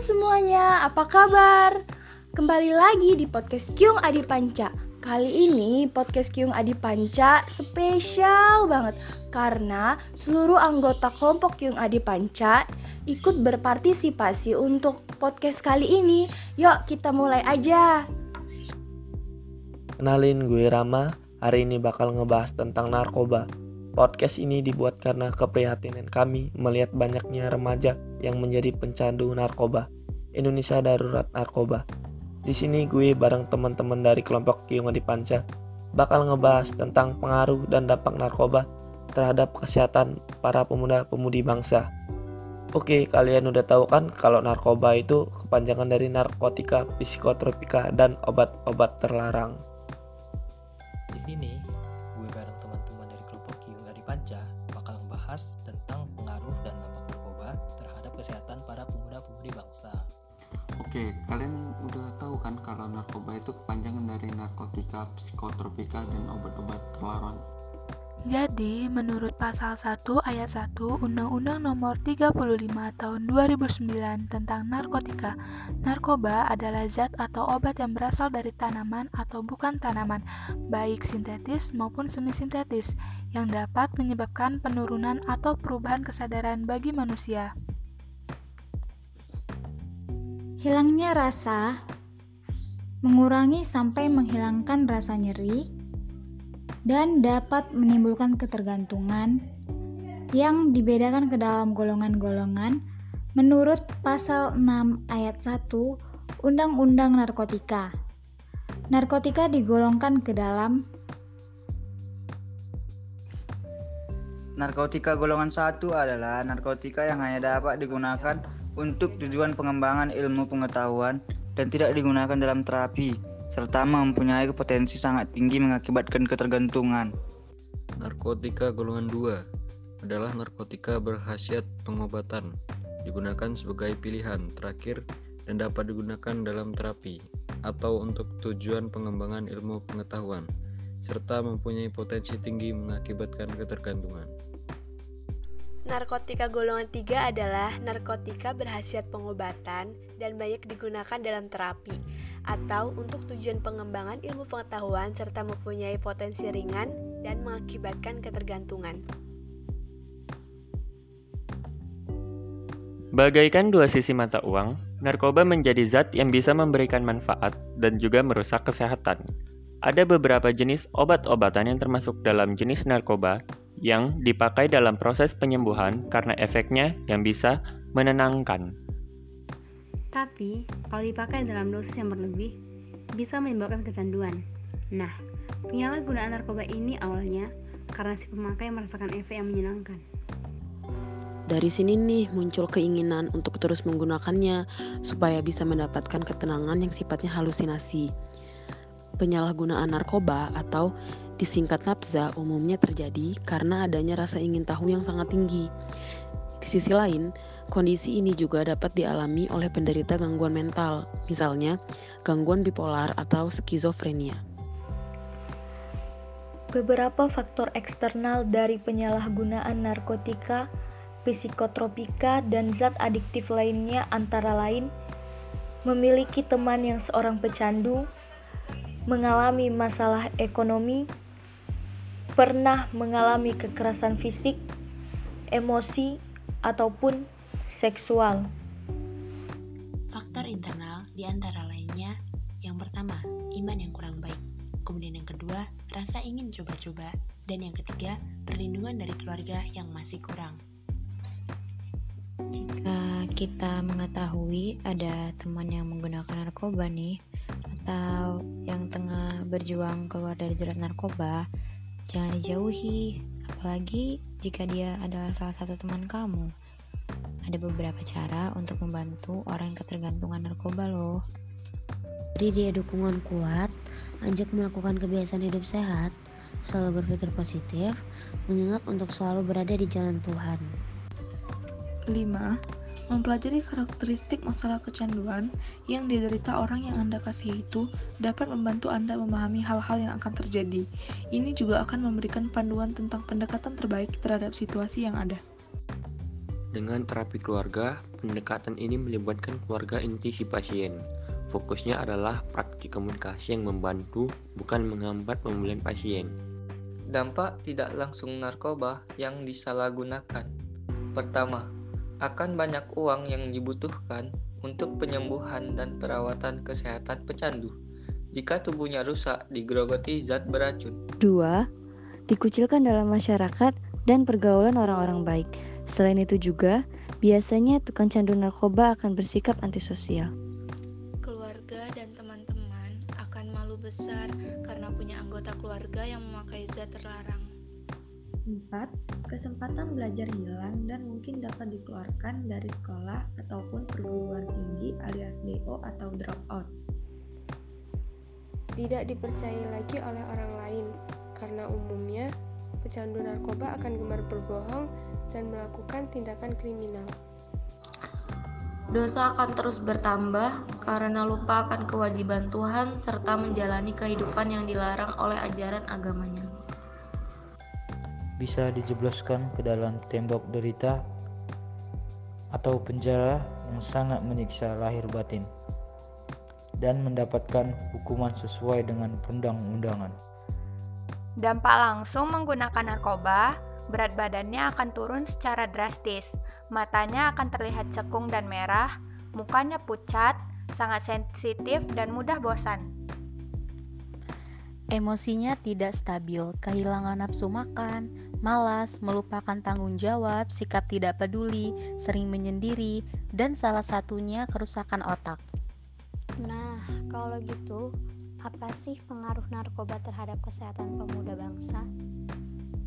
semuanya, 0.00 0.88
apa 0.88 1.04
kabar? 1.04 1.84
Kembali 2.32 2.72
lagi 2.72 3.20
di 3.20 3.28
podcast 3.28 3.68
Kyung 3.76 4.00
Adi 4.00 4.24
Panca. 4.24 4.72
Kali 5.04 5.44
ini 5.44 5.84
podcast 5.92 6.32
Kyung 6.32 6.56
Adi 6.56 6.72
Panca 6.72 7.44
spesial 7.52 8.64
banget 8.64 8.96
karena 9.28 10.00
seluruh 10.16 10.56
anggota 10.56 11.12
kelompok 11.12 11.60
Kyung 11.60 11.76
Adi 11.76 12.00
Panca 12.00 12.64
ikut 13.04 13.44
berpartisipasi 13.44 14.56
untuk 14.56 15.04
podcast 15.20 15.60
kali 15.60 15.84
ini. 15.84 16.24
Yuk 16.56 16.88
kita 16.88 17.12
mulai 17.12 17.44
aja. 17.44 18.08
Kenalin 20.00 20.48
gue 20.48 20.64
Rama, 20.64 21.12
hari 21.44 21.68
ini 21.68 21.76
bakal 21.76 22.16
ngebahas 22.16 22.56
tentang 22.56 22.88
narkoba. 22.88 23.44
Podcast 23.90 24.38
ini 24.38 24.62
dibuat 24.62 25.02
karena 25.02 25.34
keprihatinan 25.34 26.06
kami 26.06 26.54
melihat 26.54 26.94
banyaknya 26.94 27.50
remaja 27.50 27.98
yang 28.22 28.38
menjadi 28.38 28.70
pencandu 28.70 29.34
narkoba. 29.34 29.90
Indonesia 30.30 30.78
Darurat 30.78 31.26
Narkoba. 31.34 31.82
Di 32.46 32.54
sini 32.54 32.86
gue 32.86 33.12
bareng 33.18 33.50
teman-teman 33.50 33.98
dari 34.00 34.22
kelompok 34.22 34.70
Kyung 34.70 34.94
di 34.94 35.02
Panca 35.02 35.42
bakal 35.90 36.30
ngebahas 36.30 36.70
tentang 36.70 37.18
pengaruh 37.18 37.66
dan 37.66 37.90
dampak 37.90 38.14
narkoba 38.14 38.62
terhadap 39.10 39.50
kesehatan 39.58 40.22
para 40.38 40.62
pemuda-pemudi 40.62 41.42
bangsa. 41.42 41.90
Oke, 42.70 43.02
kalian 43.10 43.50
udah 43.50 43.66
tahu 43.66 43.90
kan 43.90 44.06
kalau 44.14 44.38
narkoba 44.38 44.94
itu 44.94 45.26
kepanjangan 45.42 45.90
dari 45.90 46.06
narkotika, 46.06 46.86
psikotropika, 47.02 47.90
dan 47.90 48.14
obat-obat 48.22 49.02
terlarang. 49.02 49.58
Di 51.10 51.18
sini, 51.18 51.58
Panca 54.10 54.42
bakal 54.74 54.98
membahas 55.06 55.54
tentang 55.62 56.10
pengaruh 56.18 56.50
dan 56.66 56.74
dampak 56.82 57.14
narkoba 57.14 57.54
terhadap 57.78 58.10
kesehatan 58.18 58.58
para 58.66 58.82
pemuda-pemudi 58.82 59.54
bangsa. 59.54 59.94
Oke, 60.82 61.14
kalian 61.30 61.70
udah 61.86 62.18
tahu 62.18 62.34
kan 62.42 62.58
kalau 62.66 62.90
narkoba 62.90 63.38
itu 63.38 63.54
kepanjangan 63.54 64.10
dari 64.10 64.34
narkotika, 64.34 65.06
psikotropika, 65.14 66.02
dan 66.10 66.26
obat-obat 66.26 66.82
terlarang. 66.98 67.38
Jadi, 68.28 68.84
menurut 68.84 69.40
pasal 69.40 69.80
1 69.80 70.04
ayat 70.28 70.52
1 70.52 70.76
Undang-Undang 70.76 71.64
Nomor 71.64 71.96
35 72.04 72.36
Tahun 73.00 73.20
2009 73.24 74.28
tentang 74.28 74.68
narkotika, 74.68 75.40
narkoba 75.80 76.44
adalah 76.52 76.84
zat 76.84 77.16
atau 77.16 77.48
obat 77.48 77.80
yang 77.80 77.96
berasal 77.96 78.28
dari 78.28 78.52
tanaman 78.52 79.08
atau 79.16 79.40
bukan 79.40 79.80
tanaman, 79.80 80.20
baik 80.68 81.00
sintetis 81.00 81.72
maupun 81.72 82.12
semi-sintetis, 82.12 82.92
yang 83.32 83.48
dapat 83.48 83.88
menyebabkan 83.96 84.60
penurunan 84.60 85.24
atau 85.24 85.56
perubahan 85.56 86.04
kesadaran 86.04 86.68
bagi 86.68 86.92
manusia. 86.92 87.56
Hilangnya 90.60 91.16
rasa 91.16 91.88
mengurangi 93.00 93.64
sampai 93.64 94.12
menghilangkan 94.12 94.84
rasa 94.84 95.16
nyeri 95.16 95.79
dan 96.84 97.20
dapat 97.20 97.68
menimbulkan 97.76 98.40
ketergantungan 98.40 99.40
yang 100.30 100.70
dibedakan 100.70 101.28
ke 101.28 101.36
dalam 101.36 101.74
golongan-golongan 101.74 102.80
menurut 103.34 103.82
pasal 104.00 104.54
6 104.54 105.10
ayat 105.10 105.36
1 105.38 105.66
Undang-Undang 106.40 107.18
Narkotika. 107.18 107.92
Narkotika 108.90 109.46
digolongkan 109.46 110.22
ke 110.22 110.34
dalam 110.34 110.86
Narkotika 114.58 115.16
golongan 115.16 115.48
satu 115.48 115.96
adalah 115.96 116.44
narkotika 116.44 117.08
yang 117.08 117.24
hanya 117.24 117.56
dapat 117.56 117.80
digunakan 117.80 118.44
untuk 118.76 119.16
tujuan 119.16 119.56
pengembangan 119.56 120.12
ilmu 120.12 120.44
pengetahuan 120.52 121.16
dan 121.56 121.72
tidak 121.72 121.96
digunakan 121.96 122.36
dalam 122.36 122.60
terapi, 122.60 123.16
serta 123.50 123.82
mempunyai 123.82 124.46
potensi 124.54 124.94
sangat 124.94 125.34
tinggi 125.34 125.58
mengakibatkan 125.58 126.22
ketergantungan. 126.22 127.10
Narkotika 127.98 128.70
golongan 128.70 129.10
2 129.10 130.06
adalah 130.06 130.30
narkotika 130.38 131.02
berhasiat 131.02 131.66
pengobatan, 131.82 132.54
digunakan 133.02 133.50
sebagai 133.58 133.98
pilihan 133.98 134.54
terakhir 134.54 135.02
dan 135.50 135.58
dapat 135.58 135.90
digunakan 135.90 136.46
dalam 136.46 136.70
terapi 136.70 137.18
atau 137.66 137.98
untuk 137.98 138.30
tujuan 138.38 138.86
pengembangan 138.86 139.50
ilmu 139.50 139.82
pengetahuan, 139.82 140.46
serta 141.02 141.42
mempunyai 141.42 141.90
potensi 141.90 142.38
tinggi 142.38 142.70
mengakibatkan 142.70 143.50
ketergantungan. 143.50 144.30
Narkotika 145.90 146.46
golongan 146.46 146.86
3 146.86 147.34
adalah 147.34 147.74
narkotika 147.82 148.54
berhasiat 148.54 149.10
pengobatan 149.10 149.90
dan 150.22 150.38
banyak 150.38 150.62
digunakan 150.70 151.18
dalam 151.18 151.50
terapi 151.50 152.19
atau 152.44 152.94
untuk 152.96 153.24
tujuan 153.28 153.60
pengembangan 153.60 154.20
ilmu 154.24 154.48
pengetahuan 154.48 155.12
serta 155.12 155.44
mempunyai 155.44 156.00
potensi 156.00 156.48
ringan 156.48 156.92
dan 157.20 157.44
mengakibatkan 157.44 158.24
ketergantungan. 158.24 159.00
Bagaikan 163.10 163.74
dua 163.74 163.90
sisi 163.90 164.14
mata 164.14 164.38
uang, 164.46 164.78
narkoba 165.02 165.42
menjadi 165.42 165.82
zat 165.82 166.14
yang 166.14 166.30
bisa 166.30 166.54
memberikan 166.54 167.02
manfaat 167.02 167.58
dan 167.82 167.98
juga 167.98 168.22
merusak 168.22 168.62
kesehatan. 168.62 169.18
Ada 169.82 170.06
beberapa 170.06 170.54
jenis 170.54 170.86
obat-obatan 170.94 171.66
yang 171.66 171.82
termasuk 171.82 172.14
dalam 172.22 172.54
jenis 172.54 172.86
narkoba 172.86 173.42
yang 173.82 174.14
dipakai 174.22 174.70
dalam 174.70 174.94
proses 174.94 175.34
penyembuhan 175.34 176.06
karena 176.12 176.38
efeknya 176.38 176.94
yang 177.10 177.26
bisa 177.26 177.58
menenangkan. 177.96 178.76
Tapi, 180.10 180.66
kalau 180.90 181.06
dipakai 181.06 181.46
dalam 181.46 181.70
dosis 181.70 181.94
yang 181.94 182.10
berlebih, 182.10 182.58
bisa 183.14 183.38
menyebabkan 183.38 183.86
kecanduan. 183.86 184.42
Nah, 184.90 185.10
penyalahgunaan 185.66 186.34
narkoba 186.34 186.66
ini 186.66 186.98
awalnya 186.98 187.46
karena 187.94 188.18
si 188.18 188.26
pemakai 188.26 188.74
merasakan 188.74 189.10
efek 189.14 189.38
yang 189.38 189.50
menyenangkan. 189.50 189.98
Dari 191.50 191.66
sini 191.66 191.98
nih 191.98 192.30
muncul 192.30 192.70
keinginan 192.70 193.26
untuk 193.34 193.58
terus 193.58 193.82
menggunakannya 193.82 194.70
supaya 195.02 195.42
bisa 195.42 195.66
mendapatkan 195.66 196.22
ketenangan 196.22 196.78
yang 196.78 196.94
sifatnya 196.94 197.30
halusinasi. 197.30 198.14
Penyalahgunaan 199.18 199.90
narkoba 199.90 200.54
atau 200.54 200.94
disingkat 201.42 201.82
nafza 201.90 202.30
umumnya 202.38 202.78
terjadi 202.78 203.34
karena 203.42 203.90
adanya 203.90 204.22
rasa 204.22 204.38
ingin 204.38 204.62
tahu 204.62 204.94
yang 204.94 205.02
sangat 205.02 205.26
tinggi. 205.34 205.66
Di 206.62 206.66
sisi 206.70 206.94
lain, 206.94 207.34
kondisi 207.70 208.18
ini 208.18 208.34
juga 208.34 208.66
dapat 208.66 208.92
dialami 208.98 209.46
oleh 209.48 209.70
penderita 209.70 210.18
gangguan 210.18 210.52
mental, 210.52 211.06
misalnya 211.30 211.78
gangguan 212.26 212.66
bipolar 212.66 213.14
atau 213.14 213.48
skizofrenia. 213.48 214.36
Beberapa 216.70 217.26
faktor 217.26 217.74
eksternal 217.74 218.46
dari 218.46 218.78
penyalahgunaan 218.78 219.86
narkotika, 219.86 220.70
psikotropika, 221.26 222.42
dan 222.46 222.70
zat 222.74 222.94
adiktif 222.98 223.50
lainnya 223.50 224.06
antara 224.10 224.54
lain 224.54 224.90
memiliki 225.82 226.44
teman 226.44 226.84
yang 226.84 227.00
seorang 227.00 227.40
pecandu, 227.40 228.04
mengalami 229.08 229.72
masalah 229.72 230.28
ekonomi, 230.36 231.08
pernah 232.36 232.86
mengalami 232.92 233.56
kekerasan 233.56 234.20
fisik, 234.20 234.60
emosi, 235.50 236.20
ataupun 236.60 237.24
seksual. 237.70 238.50
Faktor 240.10 240.50
internal 240.50 241.06
di 241.14 241.22
antara 241.22 241.62
lainnya, 241.70 242.18
yang 242.66 242.74
pertama, 242.76 243.14
iman 243.54 243.78
yang 243.78 243.94
kurang 243.94 244.18
baik. 244.18 244.36
Kemudian 244.82 245.22
yang 245.22 245.28
kedua, 245.30 245.70
rasa 245.94 246.18
ingin 246.26 246.50
coba-coba. 246.50 247.14
Dan 247.46 247.62
yang 247.62 247.74
ketiga, 247.78 248.18
perlindungan 248.42 248.98
dari 248.98 249.14
keluarga 249.14 249.62
yang 249.70 249.86
masih 249.94 250.18
kurang. 250.18 250.58
Jika 252.50 253.30
kita 253.38 253.86
mengetahui 253.86 254.82
ada 254.82 255.30
teman 255.38 255.70
yang 255.70 255.86
menggunakan 255.86 256.46
narkoba 256.46 256.90
nih, 256.90 257.22
atau 257.86 258.42
yang 258.66 258.90
tengah 258.90 259.46
berjuang 259.46 260.10
keluar 260.10 260.34
dari 260.34 260.58
jerat 260.58 260.78
narkoba, 260.78 261.46
jangan 262.10 262.34
dijauhi, 262.38 263.22
apalagi 263.46 264.18
jika 264.42 264.66
dia 264.66 264.98
adalah 265.02 265.30
salah 265.34 265.54
satu 265.54 265.78
teman 265.78 266.10
kamu. 266.10 266.50
Ada 267.46 267.56
beberapa 267.58 268.00
cara 268.06 268.54
untuk 268.54 268.78
membantu 268.84 269.42
orang 269.50 269.74
yang 269.74 269.78
ketergantungan 269.78 270.40
narkoba 270.46 270.86
loh. 270.86 271.24
Beri 272.38 272.54
dia 272.54 272.70
dukungan 272.70 273.20
kuat, 273.26 273.68
ajak 274.22 274.48
melakukan 274.54 274.96
kebiasaan 274.96 275.44
hidup 275.44 275.66
sehat, 275.66 276.14
selalu 276.62 277.02
berpikir 277.02 277.28
positif, 277.34 277.92
mengingat 278.46 278.80
untuk 278.86 279.10
selalu 279.10 279.44
berada 279.44 279.74
di 279.74 279.84
jalan 279.84 280.22
Tuhan. 280.24 280.60
5. 282.08 282.80
Mempelajari 283.10 283.66
karakteristik 283.66 284.38
masalah 284.46 284.78
kecanduan 284.78 285.50
yang 285.90 286.06
diderita 286.06 286.62
orang 286.62 286.86
yang 286.86 286.96
Anda 286.96 287.18
kasih 287.18 287.66
itu 287.66 287.90
dapat 288.22 288.46
membantu 288.46 288.86
Anda 288.86 289.18
memahami 289.18 289.66
hal-hal 289.66 289.98
yang 289.98 290.12
akan 290.22 290.38
terjadi. 290.38 290.86
Ini 291.34 291.50
juga 291.58 291.82
akan 291.82 292.06
memberikan 292.06 292.46
panduan 292.46 292.94
tentang 292.94 293.26
pendekatan 293.26 293.74
terbaik 293.74 294.14
terhadap 294.22 294.54
situasi 294.54 295.10
yang 295.10 295.18
ada. 295.18 295.42
Dengan 296.70 297.02
terapi 297.02 297.42
keluarga, 297.42 297.98
pendekatan 298.22 298.78
ini 298.78 298.94
melibatkan 298.94 299.58
keluarga 299.66 299.98
inti 299.98 300.30
si 300.30 300.46
pasien. 300.46 301.02
Fokusnya 301.50 301.98
adalah 301.98 302.46
praktik 302.54 302.94
komunikasi 302.94 303.58
yang 303.58 303.66
membantu, 303.66 304.30
bukan 304.54 304.86
menghambat 304.86 305.42
pemulihan 305.42 305.82
pasien. 305.82 306.30
Dampak 307.10 307.58
tidak 307.66 307.90
langsung 307.98 308.38
narkoba 308.38 309.02
yang 309.18 309.42
disalahgunakan. 309.42 310.46
Pertama, 311.10 311.66
akan 312.22 312.54
banyak 312.54 312.86
uang 312.94 313.26
yang 313.26 313.50
dibutuhkan 313.50 314.30
untuk 314.62 314.94
penyembuhan 315.02 315.74
dan 315.74 315.98
perawatan 315.98 316.62
kesehatan 316.62 317.26
pecandu. 317.26 317.74
Jika 318.30 318.62
tubuhnya 318.62 319.02
rusak 319.02 319.42
digerogoti 319.50 320.22
zat 320.22 320.46
beracun. 320.46 321.10
Dua, 321.18 321.66
dikucilkan 322.30 322.86
dalam 322.86 323.10
masyarakat 323.10 323.74
dan 324.06 324.22
pergaulan 324.22 324.78
orang-orang 324.78 325.26
baik. 325.26 325.50
Selain 325.84 326.18
itu 326.20 326.36
juga, 326.40 326.84
biasanya 327.20 327.80
tukang 327.84 328.08
candu 328.08 328.32
narkoba 328.32 328.96
akan 328.96 329.12
bersikap 329.12 329.60
antisosial. 329.60 330.32
Keluarga 331.20 331.88
dan 331.92 332.16
teman-teman 332.16 333.04
akan 333.20 333.52
malu 333.52 333.76
besar 333.76 334.32
karena 334.64 334.88
punya 334.92 335.20
anggota 335.20 335.52
keluarga 335.60 336.02
yang 336.04 336.24
memakai 336.24 336.64
zat 336.72 336.88
terlarang. 336.92 337.50
4. 338.50 339.30
Kesempatan 339.30 339.94
belajar 339.94 340.26
hilang 340.34 340.88
dan 340.90 341.06
mungkin 341.06 341.38
dapat 341.38 341.70
dikeluarkan 341.70 342.50
dari 342.50 342.66
sekolah 342.66 343.22
ataupun 343.38 343.86
perguruan 343.86 344.48
tinggi 344.50 344.96
alias 345.06 345.38
DO 345.46 345.78
atau 345.86 346.10
dropout. 346.18 346.66
Tidak 348.74 349.06
dipercayai 349.06 349.66
lagi 349.70 350.02
oleh 350.02 350.24
orang 350.34 350.52
lain 350.56 350.86
karena 351.38 351.70
umumnya 351.70 352.26
pecandu 352.80 353.20
narkoba 353.20 353.76
akan 353.80 353.92
gemar 354.00 354.20
berbohong 354.26 354.86
dan 355.30 355.48
melakukan 355.52 356.08
tindakan 356.10 356.52
kriminal. 356.58 357.06
Dosa 358.90 359.30
akan 359.30 359.54
terus 359.54 359.78
bertambah 359.78 360.82
karena 360.82 361.22
lupa 361.22 361.70
akan 361.70 361.86
kewajiban 361.86 362.50
Tuhan 362.50 362.98
serta 362.98 363.38
menjalani 363.38 363.94
kehidupan 363.94 364.50
yang 364.50 364.66
dilarang 364.66 365.14
oleh 365.14 365.38
ajaran 365.38 365.86
agamanya. 365.86 366.42
Bisa 368.34 368.74
dijebloskan 368.74 369.54
ke 369.54 369.62
dalam 369.62 370.02
tembok 370.10 370.42
derita 370.50 370.98
atau 372.50 372.82
penjara 372.82 373.38
yang 373.70 373.78
sangat 373.78 374.26
menyiksa 374.26 374.74
lahir 374.74 375.06
batin 375.06 375.46
dan 376.82 376.98
mendapatkan 377.06 377.70
hukuman 377.94 378.34
sesuai 378.34 378.90
dengan 378.90 379.14
perundang-undangan. 379.22 380.29
Dampak 381.38 381.76
langsung 381.78 382.30
menggunakan 382.34 382.94
narkoba, 382.94 383.54
berat 383.90 384.14
badannya 384.18 384.70
akan 384.74 384.88
turun 384.90 385.22
secara 385.22 385.70
drastis, 385.70 386.34
matanya 386.70 387.30
akan 387.34 387.50
terlihat 387.50 387.90
cekung 387.94 388.30
dan 388.30 388.50
merah, 388.50 388.98
mukanya 389.34 389.78
pucat, 389.78 390.34
sangat 390.74 391.02
sensitif 391.06 391.82
dan 391.94 392.10
mudah 392.10 392.38
bosan. 392.42 393.00
Emosinya 394.90 395.54
tidak 395.54 395.94
stabil, 395.94 396.50
kehilangan 396.58 397.22
nafsu 397.22 397.46
makan, 397.46 398.10
malas, 398.42 398.98
melupakan 398.98 399.54
tanggung 399.62 399.94
jawab, 399.94 400.50
sikap 400.50 400.90
tidak 400.90 401.14
peduli, 401.22 401.70
sering 402.02 402.26
menyendiri, 402.26 403.06
dan 403.30 403.54
salah 403.54 403.86
satunya 403.86 404.50
kerusakan 404.50 405.06
otak. 405.06 405.38
Nah, 406.42 406.82
kalau 407.06 407.38
gitu, 407.38 407.94
apa 408.40 408.72
sih 408.72 408.96
pengaruh 409.04 409.44
narkoba 409.52 410.00
terhadap 410.00 410.40
kesehatan 410.40 410.96
pemuda 410.96 411.36
bangsa? 411.36 411.84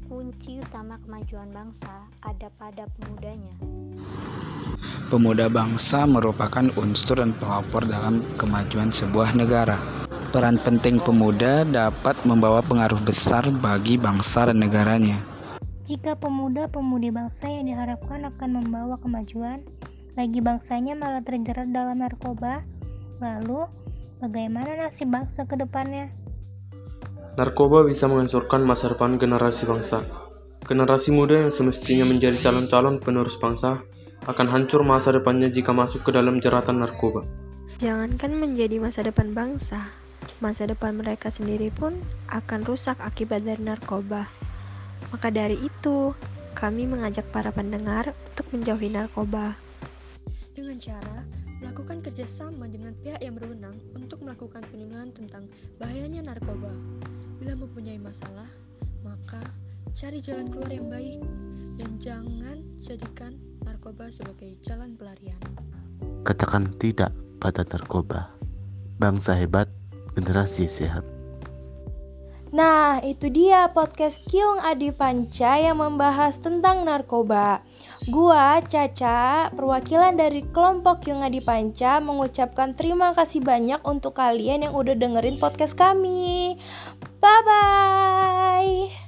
Kunci 0.09 0.57
utama 0.57 0.97
kemajuan 1.05 1.53
bangsa 1.53 2.09
ada 2.25 2.49
pada 2.57 2.89
pemudanya. 2.97 3.53
Pemuda 5.13 5.53
bangsa 5.53 6.09
merupakan 6.09 6.65
unsur 6.73 7.21
dan 7.21 7.37
pelopor 7.37 7.85
dalam 7.85 8.25
kemajuan 8.41 8.89
sebuah 8.89 9.37
negara. 9.37 9.77
Peran 10.33 10.57
penting 10.57 10.97
pemuda 10.97 11.61
dapat 11.69 12.17
membawa 12.25 12.65
pengaruh 12.65 12.97
besar 13.05 13.45
bagi 13.61 14.01
bangsa 14.01 14.49
dan 14.49 14.57
negaranya. 14.57 15.21
Jika 15.85 16.17
pemuda-pemudi 16.17 17.13
bangsa 17.13 17.45
yang 17.45 17.69
diharapkan 17.69 18.25
akan 18.25 18.49
membawa 18.57 18.97
kemajuan, 18.97 19.61
lagi 20.17 20.41
bangsanya 20.41 20.97
malah 20.97 21.21
terjerat 21.21 21.69
dalam 21.69 22.01
narkoba, 22.01 22.65
lalu 23.21 23.69
bagaimana 24.23 24.79
nasib 24.79 25.11
bangsa 25.11 25.43
ke 25.43 25.59
depannya? 25.59 26.07
Narkoba 27.35 27.83
bisa 27.83 28.07
menghancurkan 28.07 28.63
masa 28.63 28.95
depan 28.95 29.19
generasi 29.19 29.67
bangsa. 29.67 30.07
Generasi 30.63 31.11
muda 31.11 31.43
yang 31.43 31.51
semestinya 31.51 32.07
menjadi 32.07 32.39
calon-calon 32.39 33.03
penerus 33.03 33.35
bangsa 33.35 33.83
akan 34.23 34.47
hancur 34.47 34.87
masa 34.87 35.11
depannya 35.11 35.51
jika 35.51 35.75
masuk 35.75 36.07
ke 36.07 36.15
dalam 36.15 36.39
jeratan 36.39 36.79
narkoba. 36.79 37.27
Jangankan 37.83 38.39
menjadi 38.39 38.79
masa 38.79 39.03
depan 39.03 39.35
bangsa, 39.35 39.91
masa 40.39 40.63
depan 40.63 40.95
mereka 40.95 41.27
sendiri 41.27 41.67
pun 41.67 41.99
akan 42.31 42.63
rusak 42.63 42.95
akibat 43.03 43.43
dari 43.43 43.59
narkoba. 43.59 44.31
Maka 45.11 45.27
dari 45.35 45.59
itu, 45.59 46.15
kami 46.55 46.87
mengajak 46.87 47.27
para 47.35 47.51
pendengar 47.51 48.15
untuk 48.31 48.47
menjauhi 48.55 48.87
narkoba. 48.87 49.59
Dengan 50.55 50.79
cara 50.79 51.42
melakukan 51.63 52.03
kerjasama 52.03 52.67
dengan 52.67 52.91
pihak 52.99 53.23
yang 53.23 53.39
berwenang 53.39 53.79
untuk 53.95 54.19
melakukan 54.19 54.59
penyuluhan 54.67 55.15
tentang 55.15 55.47
bahayanya 55.79 56.35
narkoba. 56.35 56.67
Bila 57.39 57.55
mempunyai 57.55 57.95
masalah, 57.95 58.47
maka 58.99 59.39
cari 59.95 60.19
jalan 60.19 60.51
keluar 60.51 60.67
yang 60.67 60.91
baik 60.91 61.23
dan 61.79 61.95
jangan 62.03 62.59
jadikan 62.83 63.39
narkoba 63.63 64.11
sebagai 64.11 64.59
jalan 64.59 64.99
pelarian. 64.99 65.39
Katakan 66.27 66.75
tidak 66.83 67.15
pada 67.39 67.63
narkoba. 67.63 68.27
Bangsa 68.99 69.31
hebat, 69.31 69.71
generasi 70.19 70.67
sehat. 70.67 71.12
Nah, 72.53 73.01
itu 73.01 73.33
dia 73.33 73.65
podcast 73.73 74.21
Kyung 74.29 74.61
Adi 74.61 74.93
Panca 74.93 75.57
yang 75.57 75.81
membahas 75.81 76.37
tentang 76.37 76.85
narkoba. 76.85 77.65
Gua, 78.05 78.61
Caca, 78.61 79.49
perwakilan 79.49 80.13
dari 80.13 80.45
kelompok 80.53 81.01
Kyung 81.01 81.25
Adi 81.25 81.41
Panca 81.41 81.97
mengucapkan 81.97 82.77
terima 82.77 83.17
kasih 83.17 83.41
banyak 83.41 83.81
untuk 83.81 84.13
kalian 84.13 84.69
yang 84.69 84.77
udah 84.77 84.93
dengerin 84.93 85.41
podcast 85.41 85.73
kami. 85.73 86.61
Bye-bye! 87.17 89.02